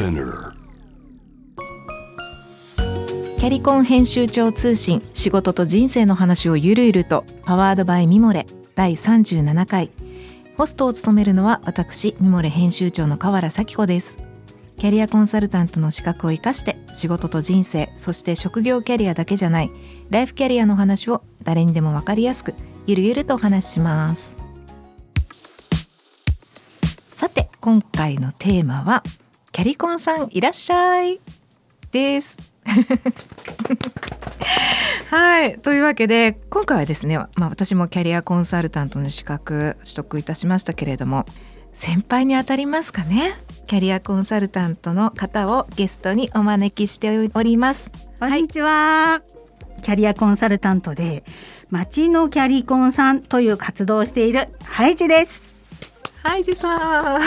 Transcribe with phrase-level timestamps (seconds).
[0.00, 0.54] Spinner.
[3.38, 9.90] キャリコン編集長通信仕事と人生の話をゆるゆるとパワードバイミモレ第37回。
[10.56, 14.18] ホストを務めるのは私ミモレ編集長の河原咲子です。
[14.78, 19.70] キャリアコンサルタントの資格を生かして仕事と人生そして職業キャリアだけじゃない
[20.08, 22.54] ライフキャリアの話を誰にでもわかりやすく
[22.86, 24.34] ゆるゆるとお話しします。
[27.12, 29.02] さて今回のテーマは
[29.52, 31.20] キャリコンさんいらっしゃい
[31.90, 32.36] です。
[35.10, 35.58] はい。
[35.58, 41.24] というわけで今回はですね、まあ、私もキャリアコンサルタントの資格取得いたしましたけれども
[41.72, 43.32] 先輩にあたりますかね？
[43.66, 47.90] キャリアコンサルタントの方をゲストにお招きしております。
[48.20, 49.22] こんにちは、
[49.82, 51.24] キャリアコンサルタントで
[51.70, 55.52] 町のキャリコンさんという活動をしているハイジです。
[56.22, 57.20] ハイジさん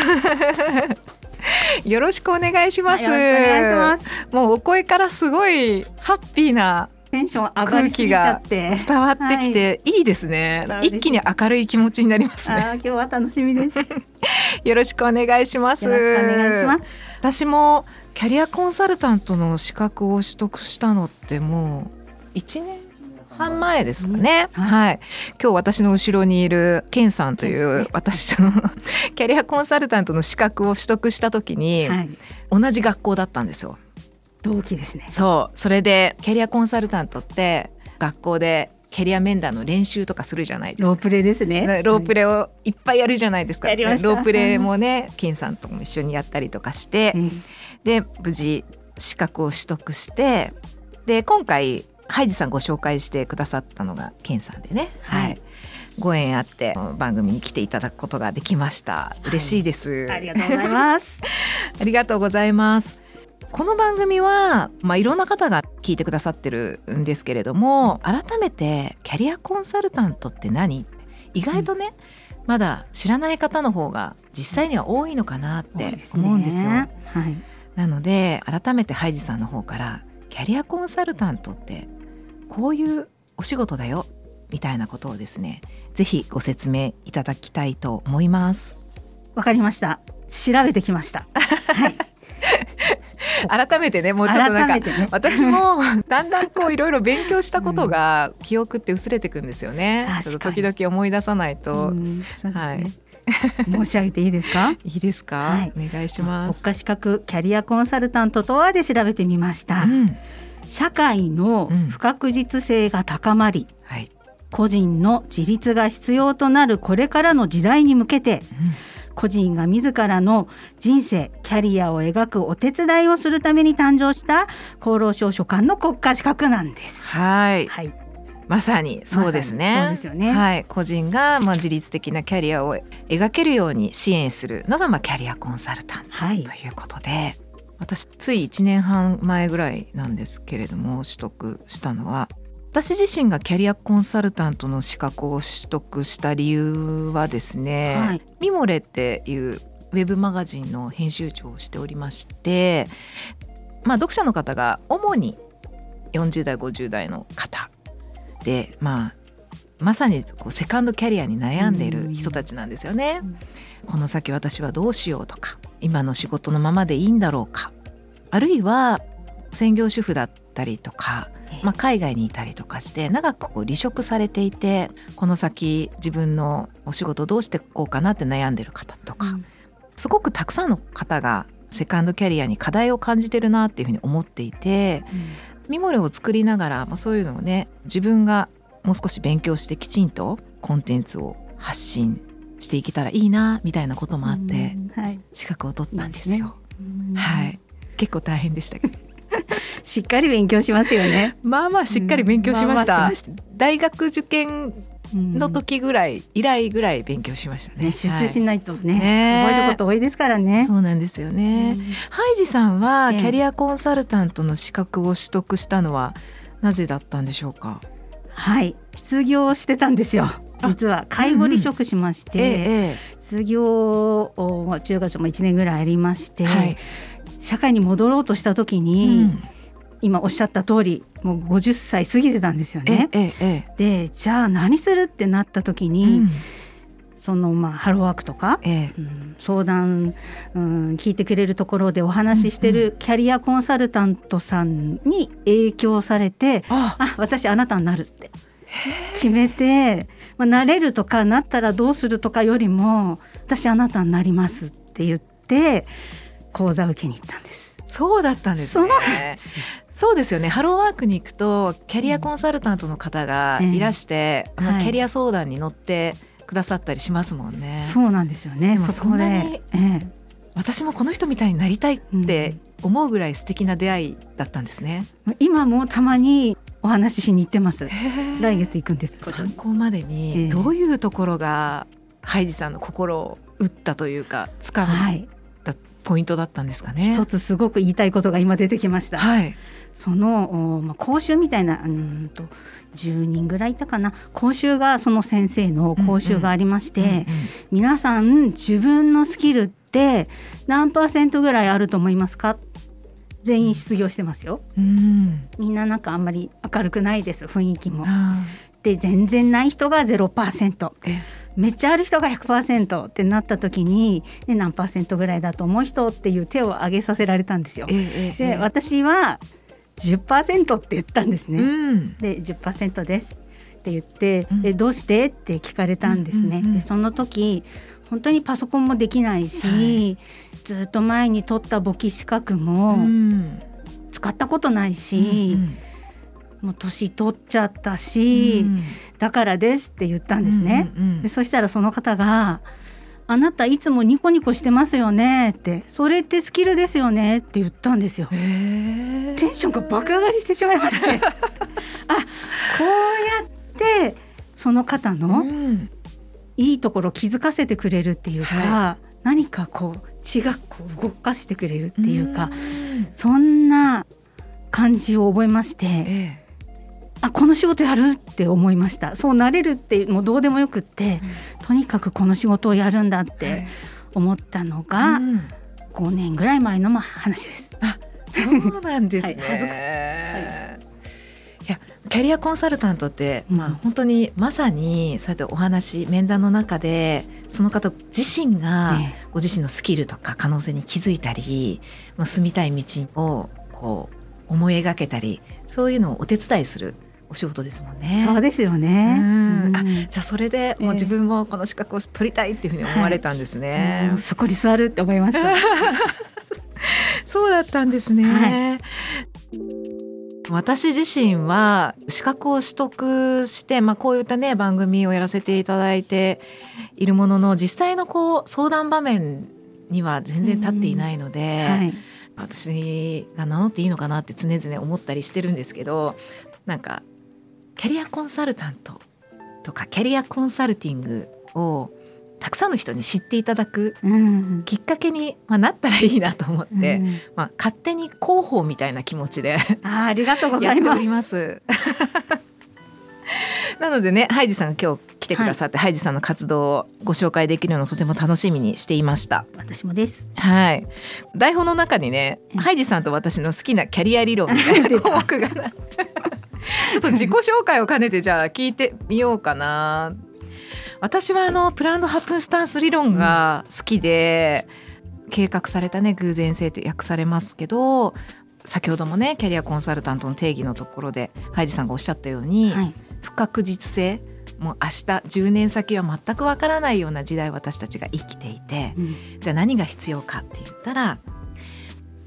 [1.85, 3.03] よろしくお願いします。
[3.03, 4.05] よろしくお願いします。
[4.31, 8.75] もうお声からすごいハッピーなテンション上がりすぎちゃって。
[8.87, 10.01] 伝わってきてい。
[10.01, 10.87] いですね、はい。
[10.87, 12.57] 一気に明るい気持ちになりますね。
[12.73, 13.77] 今日は楽しみです。
[13.77, 13.85] よ
[14.65, 15.85] よろしくお願いします。
[15.85, 16.85] ろしくお願いします。
[17.19, 21.91] 私もキャリアコンサルタントの資格を取得したのっても
[22.35, 22.79] う1年
[23.37, 24.63] 半前ですかね、うん。
[24.63, 24.99] はい、
[25.41, 28.51] 今日私の後ろにいるケンさんという私の
[29.15, 32.09] キャリアコンサルタントの資格を取得した時にはい。
[32.51, 33.77] 同じ学校だったんですよ。
[34.43, 35.07] 同期ですね。
[35.09, 35.57] そう。
[35.57, 40.87] それでキャリアコンサルタントって学校でキャリア面談の練習とかするじゃないですか。
[40.87, 41.81] ロープレイですね。
[41.83, 43.69] ロープレイをいっぱいやるじゃないですか。
[43.69, 44.07] やりました。
[44.07, 47.31] ロープレイもね、金さんとも一緒にやったりとかしてえ、
[47.85, 48.01] え。
[48.01, 48.63] で無事
[48.99, 50.53] 資格を取得して、
[51.07, 55.23] で今回ハイジさんご紹介してくださったのがケンさんでね、はい。
[55.23, 55.41] はい、
[55.99, 59.15] ご縁あって番組に来ていただくことができました。
[59.25, 60.07] 嬉しいです。
[60.11, 61.17] ありがとうございます。
[61.79, 63.01] ありがとうございます。
[63.51, 70.85] この番組は、まあ、いろんな方が聞いてくださってるんですけれども改めてキャリアコンサルタントって何？
[71.35, 71.93] 意外とね、
[72.45, 76.71] まだ知らない方の方が実際には多いのかなって思うんですよ。
[76.71, 76.87] はい。
[77.75, 81.87] なので改めてハイジさんの方からキャリアコンサルタントって
[82.55, 84.05] こういうお仕事だよ
[84.51, 85.61] みたいなことをですね
[85.93, 88.77] ぜひご説明いただきたいと思います。
[89.35, 89.99] わかりました。
[90.29, 91.27] 調べてきました。
[91.33, 91.95] はい。
[93.67, 95.07] 改めてねもうちょっとなんかね。
[95.11, 100.05] 私も だんだんこういろいろ勉強したことが記憶って薄れてくんですよね。
[100.07, 100.23] 確かに。
[100.23, 102.23] ちょっと時々思い出さないと、ね。
[102.53, 102.85] はい。
[103.71, 104.71] 申し上げていいですか？
[104.85, 105.73] いいですか、はい。
[105.75, 106.61] お願いします。
[106.61, 110.15] 国家資格キャリアコンサルタントとはで調べてみました、うん
[110.65, 114.09] 社会の不確実性が高まり、はい、
[114.51, 118.41] 個人の自立が必要となるこれからの時代に向けて
[119.15, 120.47] 個人が自らの
[120.79, 124.47] 人生キャリアを描くお手伝いをするために誕生した
[124.79, 127.03] 厚労省所管の国家資格なんです。
[127.03, 127.93] はい、はい、
[128.47, 129.97] まさにそうですね。
[130.03, 130.31] まね。
[130.31, 136.43] はい、個人がまあ自立的なキャリアを描けるように支援するのがまあキャリアコンサルタントはい。
[136.43, 137.35] ということで、
[137.79, 142.29] 私つい1年半前ぐらいなんですけれども取得したのは
[142.73, 148.21] 私自身がキャリアコンサルタントの資格を取得した理由はですね、はい。
[148.39, 149.59] ミモレっていう
[149.91, 152.87] ウェブマガジンの編集長をしておりまして、
[153.83, 155.37] まあ、読者の方が主に
[156.13, 157.69] 40代50代の方
[158.43, 159.15] で、まあ、
[159.77, 163.21] まさにこうセカンドキャリアに悩んでいる人たちなんですよね。
[163.21, 163.37] うん。
[163.85, 167.71] この先私はどうしようとか今の仕事のままでいいんだろうか。
[168.31, 168.99] あるいは
[169.51, 171.29] 専業主婦だったりとか、
[171.61, 179.45] まあ、海外にいたりとかして長くこう離職されていてこの先自分のお仕事どうしていこうかなって悩んでる方とか、うん。
[179.95, 185.03] すごくたくさんの方がセカンドキャリアに課題を感じてるなっていうふうに思っていて
[185.69, 188.49] ミモレを作りながら、まあ、そういうのをね自分が
[188.83, 192.21] もう少し勉強してきちんとコンテンツを発信
[192.59, 194.75] していけたらいいなみたいなこともあって。
[194.75, 194.87] うん。
[194.89, 196.55] はい資格を取ったんですよ。
[196.79, 197.15] うん。
[197.15, 197.59] はい。
[197.97, 198.99] 結構大変でしたけど。
[199.83, 201.35] しっかり勉強しますよね。
[201.43, 203.11] まあまあしっかり勉強しました,、
[203.55, 204.73] 大学受験
[205.13, 207.85] の時ぐらい、以来ぐらい勉強しましたね。
[207.85, 210.65] ね、集中しはいないとね、ね覚えること多いですからね。
[210.67, 211.83] そうなんですよね、うん。
[212.09, 213.19] ハイジさんはええ。
[213.19, 216.13] キャリアコンサルタントの資格を取得したのは
[216.61, 217.81] なぜだったんでしょうか？
[218.29, 220.29] はい、失業してたんですよ。
[220.65, 223.63] 実は介護離職しまして、え失業
[224.35, 226.77] をまあ中学校も1年ぐらいありまして、はい。
[227.39, 229.43] 社会に戻ろうとした時えに、うん。
[230.01, 233.73] 今おっしゃった通りもう50歳過ぎてたんですよえね。
[233.77, 236.29] でじゃあ何するってなった時に、うん。
[237.25, 238.93] そのまあハローワークとか、ええ。
[238.97, 240.13] うんん、相談、
[240.53, 246.97] うん、聞いてくれるところでお話ししてるキャリアコンサルタントさんに影響されて、あ。
[246.99, 248.29] あ私あなたになるって
[249.13, 255.85] 決めて、まあ、なれるとかなったらどうするとかよりも私あなたになりますって言って
[256.51, 257.73] 講座を受けに行ったんです。
[257.87, 259.37] そうだったんですね。
[259.91, 260.49] そうですよね。
[260.49, 266.15] ハローワークに行くとキャリアコンサルタントの方がいらして、うん、あのキャリア相談に乗って
[266.47, 267.87] くださったりしますもんね。
[267.93, 268.77] そうなんですよね。
[268.77, 270.07] そこで、ええ、
[270.55, 275.05] 私もこの人みたいになりたいって思うぐらい素敵な出会いだったんですね。
[275.39, 277.89] 今もたまにお話ししに行ってます。
[278.41, 279.15] 来月行くんです。
[279.31, 281.87] 参考までにどういうところが
[282.21, 285.27] ハイジさんの心を打ったというか掴ん
[285.63, 287.13] だポイントだったんですかね。
[287.13, 289.17] 一つすごく言いたいことが今出てきました。
[289.17, 289.55] はい。
[289.93, 292.43] その、まあ、講習みたいなうんと
[292.95, 297.25] 10人ぐらいいたかな講習がその先生の講習がありまして、うんうん、
[297.71, 300.27] 皆さん自分のスキルって
[300.67, 302.57] 何パーセントぐらいあると思いますか？
[303.43, 308.05] 全員失業してますよ、うん、みんななんかあんまり明るくないです雰囲気も。
[308.83, 310.91] で全然ない人が0%
[311.55, 317.87] めっちゃある人が100%ってなった時に、ね、何パーセントぐらいだと思う人っていう手を挙げさせられたんですよ。
[317.87, 319.39] で私は
[319.97, 321.59] 10%って言ったんですね。
[321.59, 326.61] うん、で10%ですって言って、うん、えどうしてって聞かれたんですね。
[326.61, 327.63] でその時
[328.09, 330.17] 本当にパソコンもできないし、はい、
[330.63, 333.05] ずっと前に取った簿記資格も
[334.11, 335.77] 使ったことないし、うんうん、
[336.67, 338.83] もう年取っちゃったし、うん、
[339.19, 340.91] だからですって言ったんですね。
[340.95, 342.61] うんうんうん、でそしたらその方が
[343.25, 348.27] あなたいつもニコニコしてますよねってそれってスキルですよねって言ったんですよ。
[348.29, 351.19] テンションが爆上がりしてしまいまして。
[352.07, 352.23] あこ
[352.79, 354.15] うやって
[354.55, 355.43] その方の
[356.57, 362.49] いいところ気づかせてくれるっていうか、はい、何かこう血がこう動かしてくれるっていうか
[363.13, 364.05] そんな
[364.71, 366.05] 感じを覚えまして、え
[366.39, 366.43] え。
[367.21, 369.15] あこの仕事やるって思いました。
[369.15, 371.21] そうなれるってもうどうでもよくって、
[371.61, 373.67] うん、とにかくこの仕事をやるんだって
[374.13, 375.21] 思ったのが、はい、
[375.93, 377.77] 5年ぐらい前の話です。
[377.81, 377.97] あ
[378.33, 379.63] そうなんですね、 はい、い。
[379.63, 380.72] や
[382.13, 388.99] キャリアコンサルタントって、まあ、本当にまさにそうやってお話面談の中でその方自身が
[389.31, 391.81] ご自身のスキルとか可能性に気づいたり、
[392.15, 394.09] まあ、住みたい道をこ
[394.47, 396.93] う思い描けたりそういうのをお手伝いする
[397.29, 398.23] お仕事ですもんね。
[398.27, 399.19] そうですよね。
[399.73, 404.09] あ、じゃあそれでもう自分もこの資格を取りたいっていうふうに思われたんですね。
[404.11, 405.55] はい、そこに座るって思いました。
[407.25, 408.23] そうだったんですね。
[408.23, 408.72] はい
[410.49, 416.41] 私自身は資格を取得して、まあ、こういったね番組をやらせていただいて
[416.95, 419.47] いるものの実際のこう相談場面
[419.89, 421.93] には全然立っていないので、はい、
[422.35, 426.15] 私が名乗っていいのかなって常々思ったりしてるんですけど
[426.65, 427.03] なんか
[427.75, 428.99] キャリアコンサルタント
[429.63, 431.91] とかキャリアコンサルティングを
[432.43, 433.95] たくさんの人に知っていただく
[434.65, 437.05] きっかけに、まあ、なったらいいなと思って、うん、
[437.37, 441.61] まあ、勝手に広報みたいな気持ちであありがとうございます。
[443.79, 449.45] なのでねハイジさんが今日来てくださって、はい、ハイジさんの活動をご紹介できるのをとても楽しみにしていました。
[449.55, 450.27] 私もです。
[450.35, 450.85] はい。
[451.33, 455.49] 台本の中にね、ハイジさんと私の好きなキャリア理論みたいな項目が
[456.91, 460.11] ちょっと自己紹介を兼ねてじゃあ聞いてみようかな。
[461.03, 464.69] 私はあのプランドハプンスタンス理論が好きで、
[465.25, 468.13] うん、計画されたね偶然性って訳されますけど
[468.63, 474.21] 先ほどもねキャリアコンサルタントの定義のところでハイジさんがおっしゃったように、はい、不確実性
[474.59, 474.91] もう明日
[475.41, 481.19] 10年先は全くわからないような時代私たちが生きていて、うん、じゃあ何が必要かって言ったら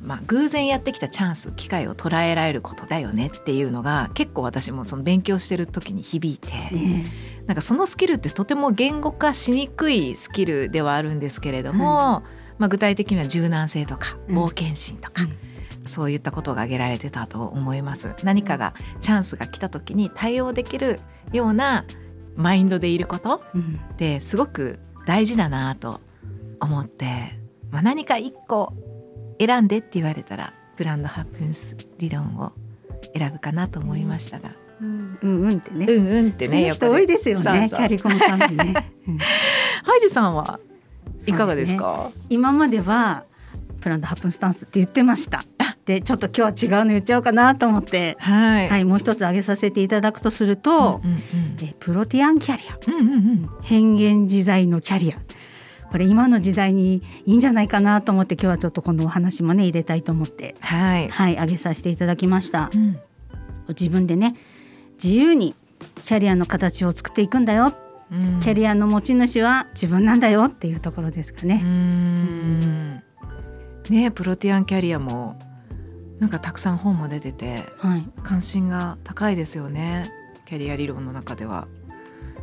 [0.07, 7.07] まあ、偶然やってきたチャンス機会を捉えられることだよねっていうのが結構私もその勉強してる時に響いて、ね、
[7.47, 18.15] なんかそのスキルってとても言語化しにくいスキルではあるんですけれども、はい、まあ、具体的には柔軟性とか冒険心とか、うん、そういったことが挙げられてたと思います。
[18.23, 21.01] 何かがチャンスが来た時に対応できる
[21.33, 21.85] ような
[22.37, 23.43] マインドでいること
[23.93, 26.01] ってすごく大事だなと
[26.61, 27.41] 思って、
[27.73, 28.73] まあ、何か一個
[29.39, 32.53] 選んでって言われたらグランドハプンス理論を
[33.17, 34.51] 選ぶかなと思いましたが。
[34.81, 35.87] うん、うんうんってね。
[35.87, 36.71] うんうんってね。
[36.73, 37.69] 人多いですよね。
[37.71, 38.75] キャリコンさんね。
[39.85, 40.61] ハイジさんは
[41.27, 42.11] いかがですか？
[42.13, 43.25] すね、今までは
[43.81, 45.45] プランドハプンスタンスって言ってました。
[45.87, 51.21] でちょっと今日は違うの言っちゃおうかなと思って、はい、はい、もう一つ挙げさせていただくとすると、うんうんうん、
[51.63, 55.17] えプロティアンキャリア、うんうんうん、変幻自在のキャリア
[55.91, 60.55] これ今の時代にいいんじゃないかなと思って今日はちょっとこのお話もね入れたいと思って。
[60.61, 62.71] はい、はい上げさせていただきました。
[62.75, 62.99] うん。
[63.69, 64.37] 自分でね
[65.03, 65.55] 自由に
[66.05, 67.75] キャリアの形を作っていくんだよ、
[68.11, 68.41] うん。
[68.41, 72.93] キャリアの持ち主は自分なんだよっていうところですかね、ん。
[73.89, 75.39] ねプロティアンキャリアも
[76.19, 78.09] なんかたくさん本も出ててはい。
[78.23, 80.11] 関心が高いですよね。
[80.47, 81.69] キャリア理論の中では。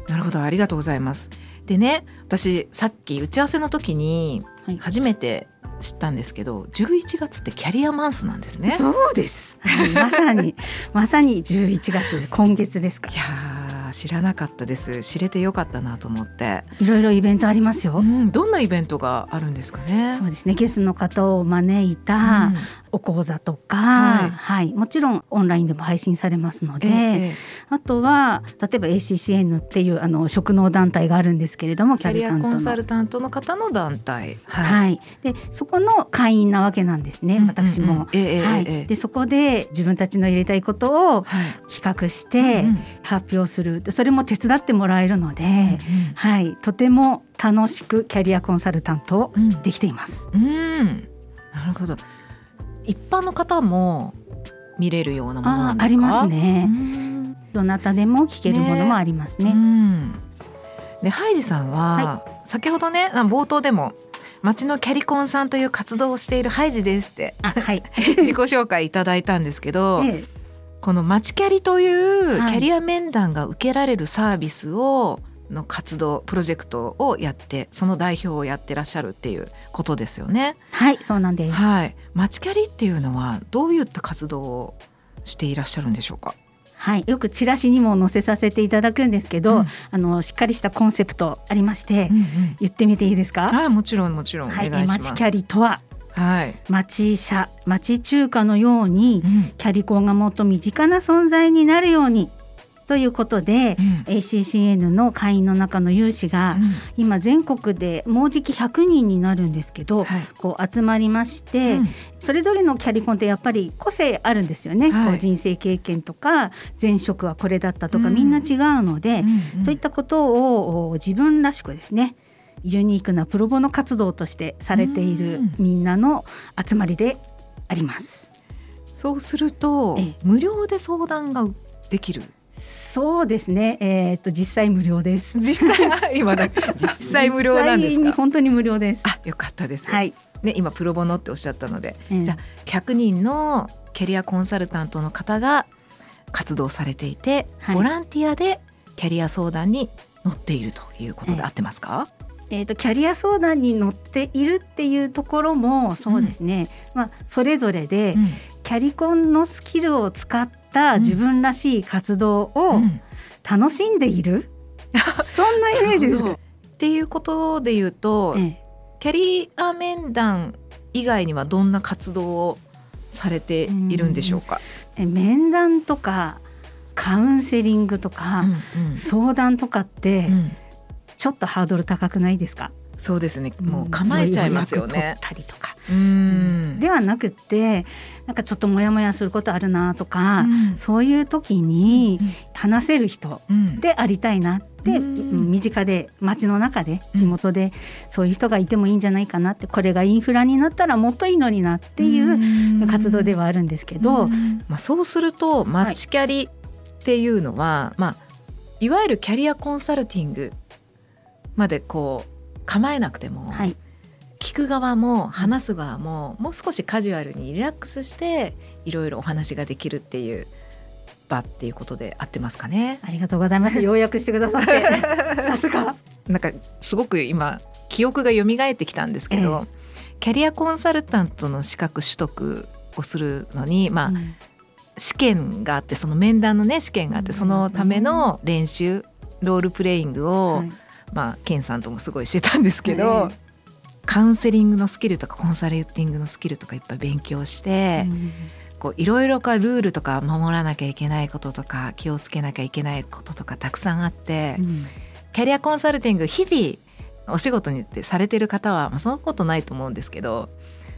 [0.07, 1.29] なるほどありがとうございます。
[1.65, 4.77] でね私さっき打ち合わせの時にはい。
[4.77, 5.47] 初めて
[5.79, 8.75] 知ったんですけど11月ってキャリアマンスなんですね。
[8.77, 9.89] そうです、はい。
[9.89, 10.55] まさに
[10.93, 13.11] まさに11月今月ですか。
[13.11, 13.62] いやー
[13.93, 15.01] 知らなかったです。
[15.03, 20.17] 知れてよかったなと思って、いろいろイベントありますよ、うん、どんなイベントがあるんですかね。
[20.19, 20.55] そうですね。
[20.55, 22.17] ゲストの方を招いた、う
[22.51, 22.57] ん。
[22.91, 24.69] お講座とか、ははい。
[24.69, 27.33] いもちろんオンラインでも配信されますので、ええ
[27.69, 34.37] あとは例えば ACCN っていうあの職能団体があるんですけれどもキャリアコンサルルタントの方の団体。
[34.43, 38.07] はい、はい、でそこの会員なわけなんですね、私も。
[38.13, 41.53] ええでそこで自分たちの入れたいことをはい。
[41.67, 42.79] 企画してうん。
[43.03, 45.79] 発表するでそれも手伝ってもらえるので、うん
[46.15, 50.23] はい、とても楽しくキャリアコンサルタントをできています。
[50.33, 50.85] うん、
[51.53, 51.95] なるほど。
[52.85, 54.13] 一般の方も
[54.79, 55.85] 見れるようなものなあんですか？
[55.85, 56.65] ありますうね。
[56.65, 59.51] んどなたでも聞けるものもありますね。
[59.51, 60.15] うん
[61.01, 63.91] でハイジさんは、先ほどねあ冒頭でも
[64.41, 67.83] 町のキャリコンさんという活動をしているハイジですってあはい。
[68.19, 70.42] 自己紹介いただいたんですけど、ええ
[70.83, 80.57] この町キャリというはいキャリア面談が受けられるサービスをの活動プロジェクトをやってその代表をやってらっしゃるっていうことですよね。
[80.71, 81.53] はい、そうなんです。
[81.53, 84.73] はい、町キャリっていうのはどういった活動を
[85.23, 86.35] していらっしゃるんでしょうか？
[86.75, 93.47] はい、よくチラシにも載せさせていただくんですけど、うんあのしっかりしたコンセプトありまして、うんうん言ってみていいですか？
[93.47, 94.99] はい、もちろんもちろんおはい、願いします。
[95.11, 95.79] 町キャリとは
[96.15, 99.53] はい、町社町中華のようにうん。
[99.57, 102.29] キャリコンがもっと身近な存在になるように
[102.85, 104.13] ということで、うん。
[104.13, 106.73] ACCN の会員の中の有志が、うん。
[106.97, 110.27] 今全国でもうじき100人になるんですけど、はい。
[110.37, 111.89] こう集まりまして、うん。
[112.19, 115.07] それぞれのキャリコンってやっぱり個性あるんですよね、はい。
[115.11, 118.15] こう人生経験とか前職はこれだったとか、うん。
[118.15, 119.21] みんな違うので、
[119.55, 119.65] うん。
[119.65, 122.15] そういったことをお自分らしくですね
[122.63, 126.23] ユニークなプロボノ活動としてされているうんみんなの
[126.67, 127.17] 集まりで
[127.67, 128.29] あります。
[128.93, 131.45] そうするとええ無料で相談が
[131.89, 132.21] できる？
[132.57, 135.39] そうですね、えー、と実際無料です。
[135.39, 138.13] 実際は今だ 実際無料なんですか？
[138.13, 139.01] 本当に無料です。
[139.03, 139.89] あ、よかったです。
[139.89, 145.65] はい、ね、今プロボノっておっしゃったので、うんじゃあ100人のキャリアコンサルタントの方が
[146.31, 148.59] 活動されていて、はいボランティアで
[148.95, 149.89] キャリア相談に
[150.23, 152.07] 乗っているということで合ってますか？
[152.19, 152.22] えー、
[152.65, 158.27] とキャリア相談に乗っているっていうところもそうですね、まあ、それぞれで、うん。
[158.63, 163.01] キャリコンのスキルを使った自分らしい活動をうん。
[163.49, 164.49] 楽しんでいる、
[165.25, 166.17] そんなイメージです。
[166.17, 166.33] なるほど。
[166.33, 166.37] っ
[166.77, 168.63] ていうことで言うと、ええ。
[169.01, 170.55] キャリア面談
[170.93, 172.57] 以外にはどんな活動を
[173.11, 174.61] されているんでしょうか？
[174.95, 176.39] え面談とか
[176.95, 178.45] カウンセリングとか、
[178.75, 178.97] うんうん。
[178.97, 180.51] 相談とかってうん
[181.17, 183.51] ちょっとハードル高くないですか、そうですね。
[183.59, 184.93] もう構えちゃいますよね。
[184.93, 186.79] 取ったりとか、うん。
[186.79, 187.85] ではなくって
[188.27, 190.77] なんかちょっとモヤモヤすることあるなとか、うん。
[190.77, 192.19] そういう時に
[192.53, 193.79] 話せる人うん。
[193.79, 195.17] でありたいなって、うん。
[195.17, 197.73] うん身近で街の中で地元で
[198.09, 202.19] そういう人がいてもいいんじゃないかなってこれがインフラになったらもっといいのになってい
[202.81, 204.27] う活動ではあるんですけど、
[204.67, 208.15] まあ、そうするとマッチキャリっていうのは、いまあ、
[208.79, 210.51] いわゆるキャリアコンサルティング
[211.55, 213.75] までこう構えなくても、はい、
[214.39, 218.55] 聞く側も話す側ももう少しカジュアルにリラックスして
[218.85, 220.47] いろいろお話ができるっていう
[221.29, 222.99] 場っていうことで合ってますかね。
[223.03, 223.79] ありがとうございます。
[223.81, 224.81] 要約してくださって。
[225.41, 225.95] さすが。
[226.27, 229.65] なんかすごく今記憶が蘇ってきたんですけど、
[230.19, 232.67] キャリアコンサルタントの資格取得
[232.97, 234.35] をするのに、まあうん。
[234.97, 237.33] 試験があってその面談のね試験があってうん。
[237.35, 239.05] そのための練習
[239.41, 240.71] ロールプレイングを、はい
[241.13, 243.35] まあケンさんともすごいしてたんですけど、え
[244.05, 248.31] カウンセリングのスキルとかコンサルティングのスキルとかいっぱい勉強して、うん。
[248.79, 254.85] こういろいろかルールとか守らなきゃいけないこととか気をつけなきゃいけないこととかたくさんあって、うん。
[255.31, 260.49] キャリアコンサルティング日々お仕事にってされてる方は、まあ、そんなことないと思うんですけど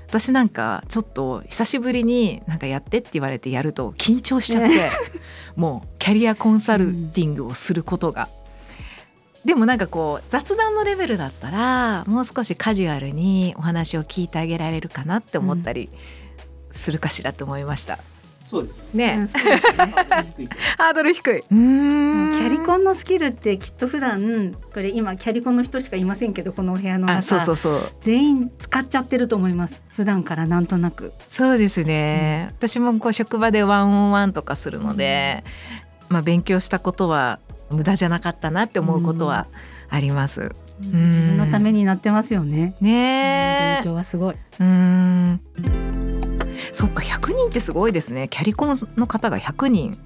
[0.07, 4.91] 私なんかちょっと久しぶりになんかやってって言われてやると緊張しちゃって、
[5.55, 8.29] もうキャリアコンサルティングをすることが。
[9.45, 15.89] でもなんかこう雑談のレベルだったらもう少しカジュアルにお話を聞いてあげられるかなって思ったり
[16.71, 17.99] するかしらと思いました。
[18.45, 19.29] そうですね、ね。
[20.77, 21.37] ハードル低い。
[21.39, 22.29] うキん。
[22.31, 27.17] ャリコンのスキルってきっと普段これ今キャリコンの人しかいませんけどこのお部屋の中。
[27.19, 27.91] あそうそうそう。
[28.01, 29.81] 全員使っちゃってると思います。
[29.95, 31.11] 普段からなんとなく。
[31.27, 35.43] そうですね、私もこう職場でワンオンワンとかするので、
[36.09, 37.39] まあ、勉強したことは
[37.71, 39.47] 無駄じゃなかったなって思うことは
[39.89, 40.51] あります。
[40.79, 42.75] 自分のためになってますよね。
[42.81, 44.35] ね勉強はすごい。
[44.59, 45.41] えうん。
[46.71, 48.27] そっか100人ってすごいですね。
[48.29, 49.97] キャリコンの方が100人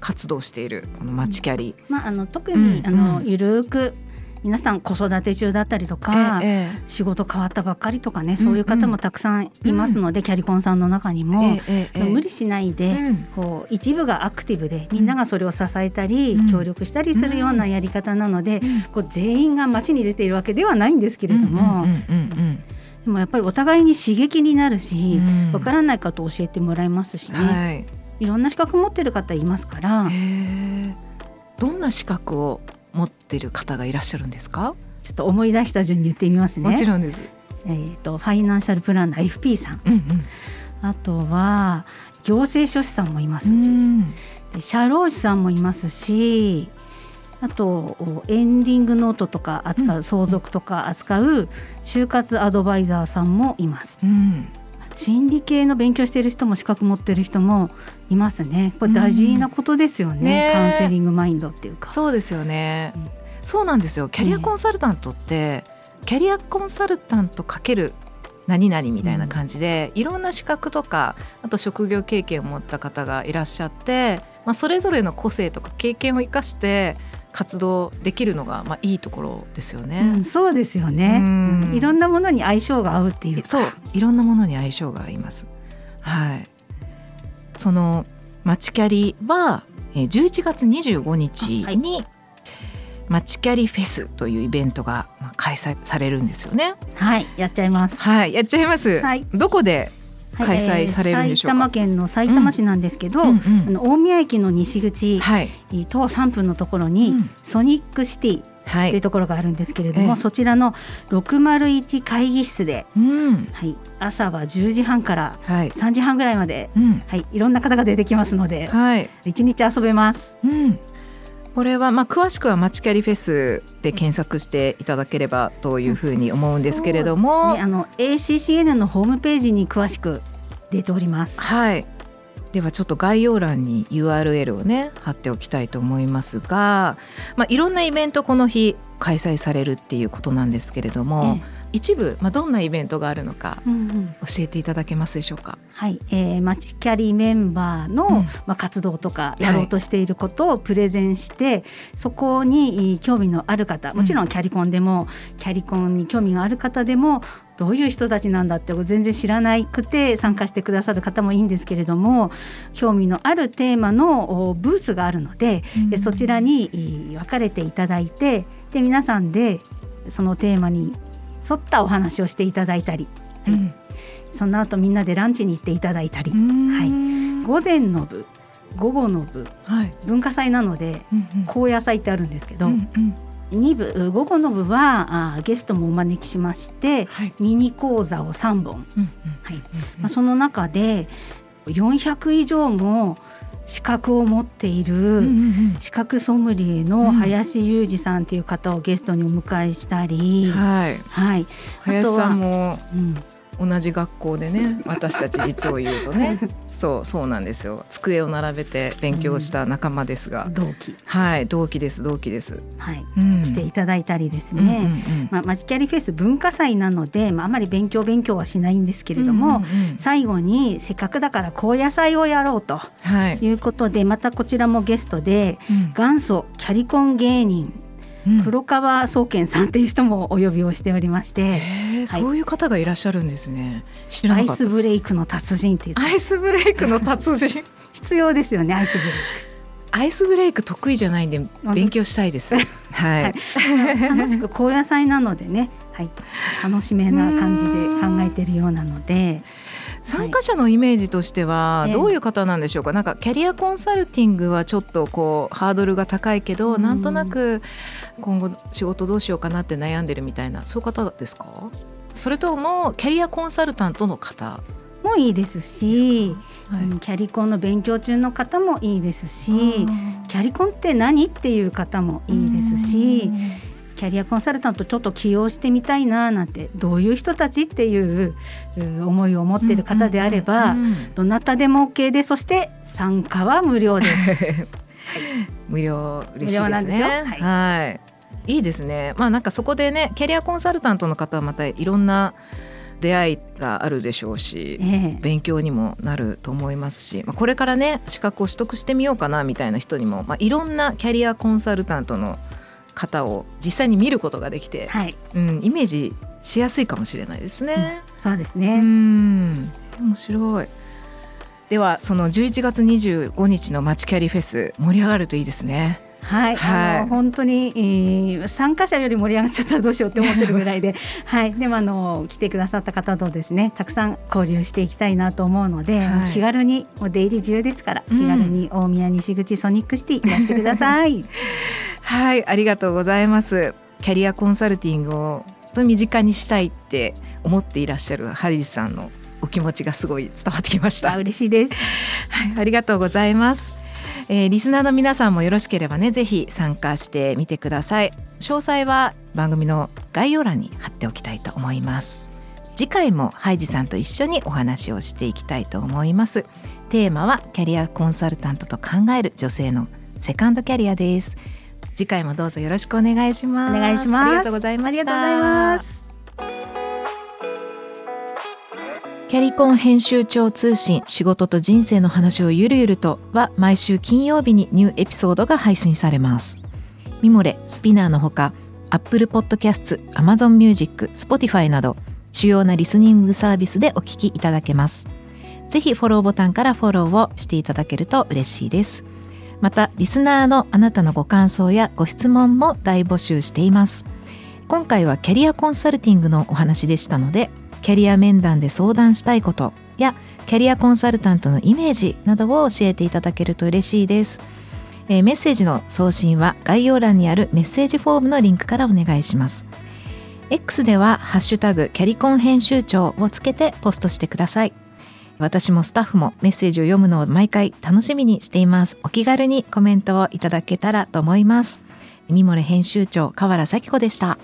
[0.00, 1.74] 活動しているこの街キャリ。
[1.88, 2.74] まああの特うん。
[2.74, 3.26] にあのうん。
[3.26, 3.94] ゆるく
[4.42, 13.16] 皆さん子育て中だったりとかええ仕事変わったばっかりとかねそういう方もたくさんいますのでキャリコンさんの中にえもえええ無理しないでうん。
[13.36, 16.50] こう一部がアクティブでみんながそれを支えたりうん。
[16.50, 18.82] 協力したりするようなやり方なのでうん。
[18.92, 22.62] こう全員が街に出ているわけではないんですけれどもうんうんうん
[23.04, 25.52] でもやっぱりお互いに刺激になるしうん。
[25.52, 27.38] わからないことを教えてもらえますしね。
[27.38, 27.86] はい。
[28.20, 30.08] いろんな資格持ってる方いますから。
[31.58, 32.60] どんな資格を
[32.92, 36.70] 持ってる方がいらっしゃるんですか、ちょっと思い出した順に言ってみますね。
[36.70, 37.22] もちろんです。
[37.66, 39.80] えー、とファイナンシャルプランナー FP さん。
[39.84, 40.24] うんうん。
[40.82, 41.84] あとは
[42.22, 43.70] 行政書士さんもいますし、
[44.60, 46.68] 社労士さんもいますし
[47.40, 50.02] あとおエンディングノートとか扱う、うん。
[50.02, 51.48] 相続とか扱う
[51.84, 53.98] 就活アドバイザーさんもいます。
[54.02, 54.48] うん
[54.94, 57.70] 心理系の勉強してる人も資格持ってる人も
[58.08, 58.74] いますね。
[58.78, 60.24] これ大事なことですよね,、うん。
[60.24, 60.50] ね。
[60.52, 61.90] カウンセリングマインドっていうか。
[61.90, 63.08] そうですよね、うん。
[63.42, 64.08] そうなんですよ。
[64.08, 65.64] キャリアコンサルタントって、
[66.06, 67.92] キャリアコンサルタントかける
[68.46, 76.96] 何々みたいな感じで、いろんな資格とかあと職業経験を持った方がいらっしゃって、まあ、それぞれの個性とか経験を生かして
[77.32, 80.02] 活動できるのがまあいいところですようね。
[80.02, 85.46] ん、そうですよね、うんうんいろんなものに相性が合うっていうかそういろんなものに相性が合います。
[86.00, 86.48] はい。
[87.54, 88.04] その
[88.44, 92.04] マチキャリはえー11月25日はいに、
[93.08, 96.74] マチキャリフェスというイベントがまあ開催されるんですよね。
[96.94, 99.00] はいやっちゃいますはい、やっちゃいます。
[99.00, 99.90] はいどこで？
[100.40, 101.56] はい開催されるんでしょうか？
[101.56, 103.64] 埼玉県の埼玉市なんですけど、うんうん。
[103.68, 105.48] あの大宮駅の西口、はい、
[105.88, 107.30] 徒歩3分のところに、うん。
[107.44, 110.20] ソニックシティというはい、ところがあるんですけれども、ええ。
[110.20, 110.74] そちらの
[111.08, 119.10] 601会議室で、うん、はい、朝は10時半からはい、3時半ぐらいまで、うん、はい、いろんな方が出てきますのではい。
[119.24, 120.32] 一日遊べます。
[120.44, 120.78] うん、
[121.54, 127.60] これはまあ詳しくはマチキャリフェスで検索していただければというふうに思うんですけれども、ね。
[127.60, 130.20] あの ACCN のホームページに詳しく
[130.70, 131.38] 出ております。
[131.38, 131.86] はい。
[132.52, 136.96] ではちょっと概要欄に URL をね貼っておきたいと思いますが、
[137.36, 145.58] まあ、いろんなイベントこの日開催されるっていうことなんですけれども、え一部、まあ、どんなイベントがあるのかえうんうん教えていただけますでしょうか？
[145.72, 148.14] はい、えー、マチキャリメンバーの、うん
[148.46, 151.62] まあ、活動とかやろうとしていることをプレゼンして、
[151.94, 155.06] そこにえー興味のある方もちろんキャリコンでも、
[155.38, 157.22] キャリコンに興味がある方でも
[157.60, 162.30] どういう人たちなんだって全然知らなくて参加してくださる方もいいんですけれども
[162.72, 169.60] 興味のあるテーマのおブースがあるので、でそちらにえー分かれていただいてで皆さんで
[170.08, 170.94] そのテーマに
[171.48, 173.06] 沿ったお話をしていただいたり、
[173.46, 173.74] うん。
[174.32, 177.46] その後みんなでランチに行っていただいたり、はい。
[177.46, 178.24] 午前の部
[178.78, 179.92] 午後の部はい。
[180.06, 181.44] 文化祭なのでうんうん。
[181.44, 183.14] 高野祭ってあるんですけど、うんうん
[183.50, 187.34] 2部午後の部はあーゲストもお招きしましてはい。
[187.40, 188.86] ミニ講座を3本、
[190.08, 191.08] その中で
[191.66, 193.18] 400以上も
[193.66, 195.26] 資格を持っている、うんうんう
[195.76, 195.76] ん。
[195.80, 201.00] 資格ソムリエの林裕二さんっていう方をゲストにお迎えしたり、はい。
[201.08, 201.46] はい、
[201.82, 202.78] 林さんも
[203.60, 206.38] うん、同じ学校でね私たち実を言うとね
[206.80, 207.84] そうそうなんですよ。
[207.90, 213.42] 机を並べて勉強した仲間ですが、同期、はい同期です同期です、はい、うん。
[213.42, 214.76] 来ていただいたりですうんうんね。
[214.76, 215.28] うん。
[215.30, 219.98] まあ、マジキャリフェス文化祭なので、まあ、あまり勉強勉強はしないんですけれども、うんうんうん。
[219.98, 225.92] 最後にせっかくだから高野祭をやろうとはい、いうことでまたこちらもゲストでうん。
[225.94, 227.79] 元祖キャリコン芸人うん
[228.44, 231.42] 黒川総研さんっていう人もお呼びをしておりまして。
[231.42, 233.84] へーそういう方がいらっしゃるんですね。
[234.08, 234.64] 知らアイなかった。
[234.64, 237.64] スブレイクの達人っていうアイスブレイクの達人。
[237.92, 239.12] 必要ですよねアイスブレイ
[239.92, 242.54] アイスブレイク得意じゃないんで勉強したいです。
[242.92, 243.34] はい、はい。
[243.98, 246.10] ク楽しく高野祭なのでね、はい、
[246.62, 249.42] 楽しめな感じで考えてるようなので、
[250.10, 257.62] 参加者のイメージとしてはどういう方なんでしょうか、なんかキャリアコンサルティングはちょっとこうハードルが高いけど、なんとなく
[258.20, 261.46] 今後仕事どうしようかなって悩んでるみたいなそういう方ですか？
[262.14, 264.60] それともキャリアコンサルタントの方？
[265.02, 266.36] もいいですし、
[266.68, 269.86] はい、キャリコンの勉強中の方もいいですし
[270.28, 271.24] キャリコンって何？
[271.28, 273.30] っていう方もいいですし
[274.00, 278.34] キャリアコンサルタントちょっと起用してみたいななんてどういう人たちっていう
[278.78, 280.74] 思いを持っている方であれば、
[281.14, 284.32] どなたでも OK でそして参加は無料です。
[284.32, 284.66] はい、
[285.68, 287.02] 無料嬉しいですね。
[287.02, 288.00] はい、はい
[288.54, 289.12] いいですね。
[289.18, 292.32] まあなんかそこでねキャリアコンサルタントの方はまたいろんな
[293.02, 302.38] 出会いがあるでしょうし、ええ、勉強にもなると思いますし、まあ、これからね資格を取得してみようかなみたいな人にも、まあ、いろんなキャリアコンサルタントの
[302.94, 308.02] 方を実際に見ることができて、はい、うん、イメージしやすいかもしれないですね。
[308.16, 308.74] うん、そうですね。
[308.76, 309.72] うん。
[310.00, 310.68] 面白い。
[311.68, 316.00] ではその11月25日の街キャリフェス盛り上がるといいですね。
[316.22, 331.24] はい、はい、あの本当に、えー、参加者より盛り上がっちゃったらどうしようって思ってるぐらいで、 はい、でもあの来てくださった方とですねたくさん交流していきたいなと思うので、はい、気軽にお出入り自由ですから気軽に大宮西口ソニックシティいらしてください。
[332.02, 339.10] はいありがとうございますキャリアコンサルティングをと身近にしたいって思っていらっしゃるハリーさんの
[339.42, 341.16] お気持ちがすごい伝わってきました。
[341.16, 341.72] 嬉しいです。
[342.28, 343.78] はい、ありがとうございます。
[344.28, 352.20] えー、リスナーの皆さんもよろしければねぜひ参加してみてください詳細は番組の概要欄に貼っておきたいと思います
[352.76, 356.44] 次回もハイジさんと一緒にお話をしていきたいと思います
[356.90, 361.36] テーマはキャリアコンサルタントと考える女性のセカンドキャリアです
[362.00, 366.00] 次回もどうぞよろしくお願いしますお願いしますありがとうございましたありがとうございます
[369.28, 376.56] キャリコン編集長通信仕事と人生の話をゆるゆるとは毎週金曜日にニューエピソードが配信されます。
[377.22, 378.54] ミモレ、スピナーのほか
[378.90, 381.96] Apple Podcast、Amazon Music、Spotify など
[382.32, 385.06] 主要なリスニングサービスでお聞きいただけます。
[385.68, 389.04] ぜひフォローボタンからフォローをしていただけると嬉しいです。
[389.60, 394.04] また、リスナーのあなたのご感想やご質問も大募集しています。
[394.68, 397.50] 今回はキャリアコンサルティングのお話でしたので、
[397.82, 400.14] キャリア面談で相談したいことや
[400.46, 404.40] キャリアコンサルタントのイメージなどを教えていただけると嬉しいです、
[405.08, 409.66] えー、メッセージの送信は概要欄にあるメッセージフォームのリンクからお願いします。
[410.52, 414.72] X ではハッシュタグキャリコン編集長をつけてポストしてください。
[415.40, 418.98] 私もスタッフもメッセージを読むのを毎回楽しみにしています。
[419.02, 421.80] お気軽にコメントをいただけたらと思います。
[422.28, 424.38] ミモレ編集長河原咲子でした。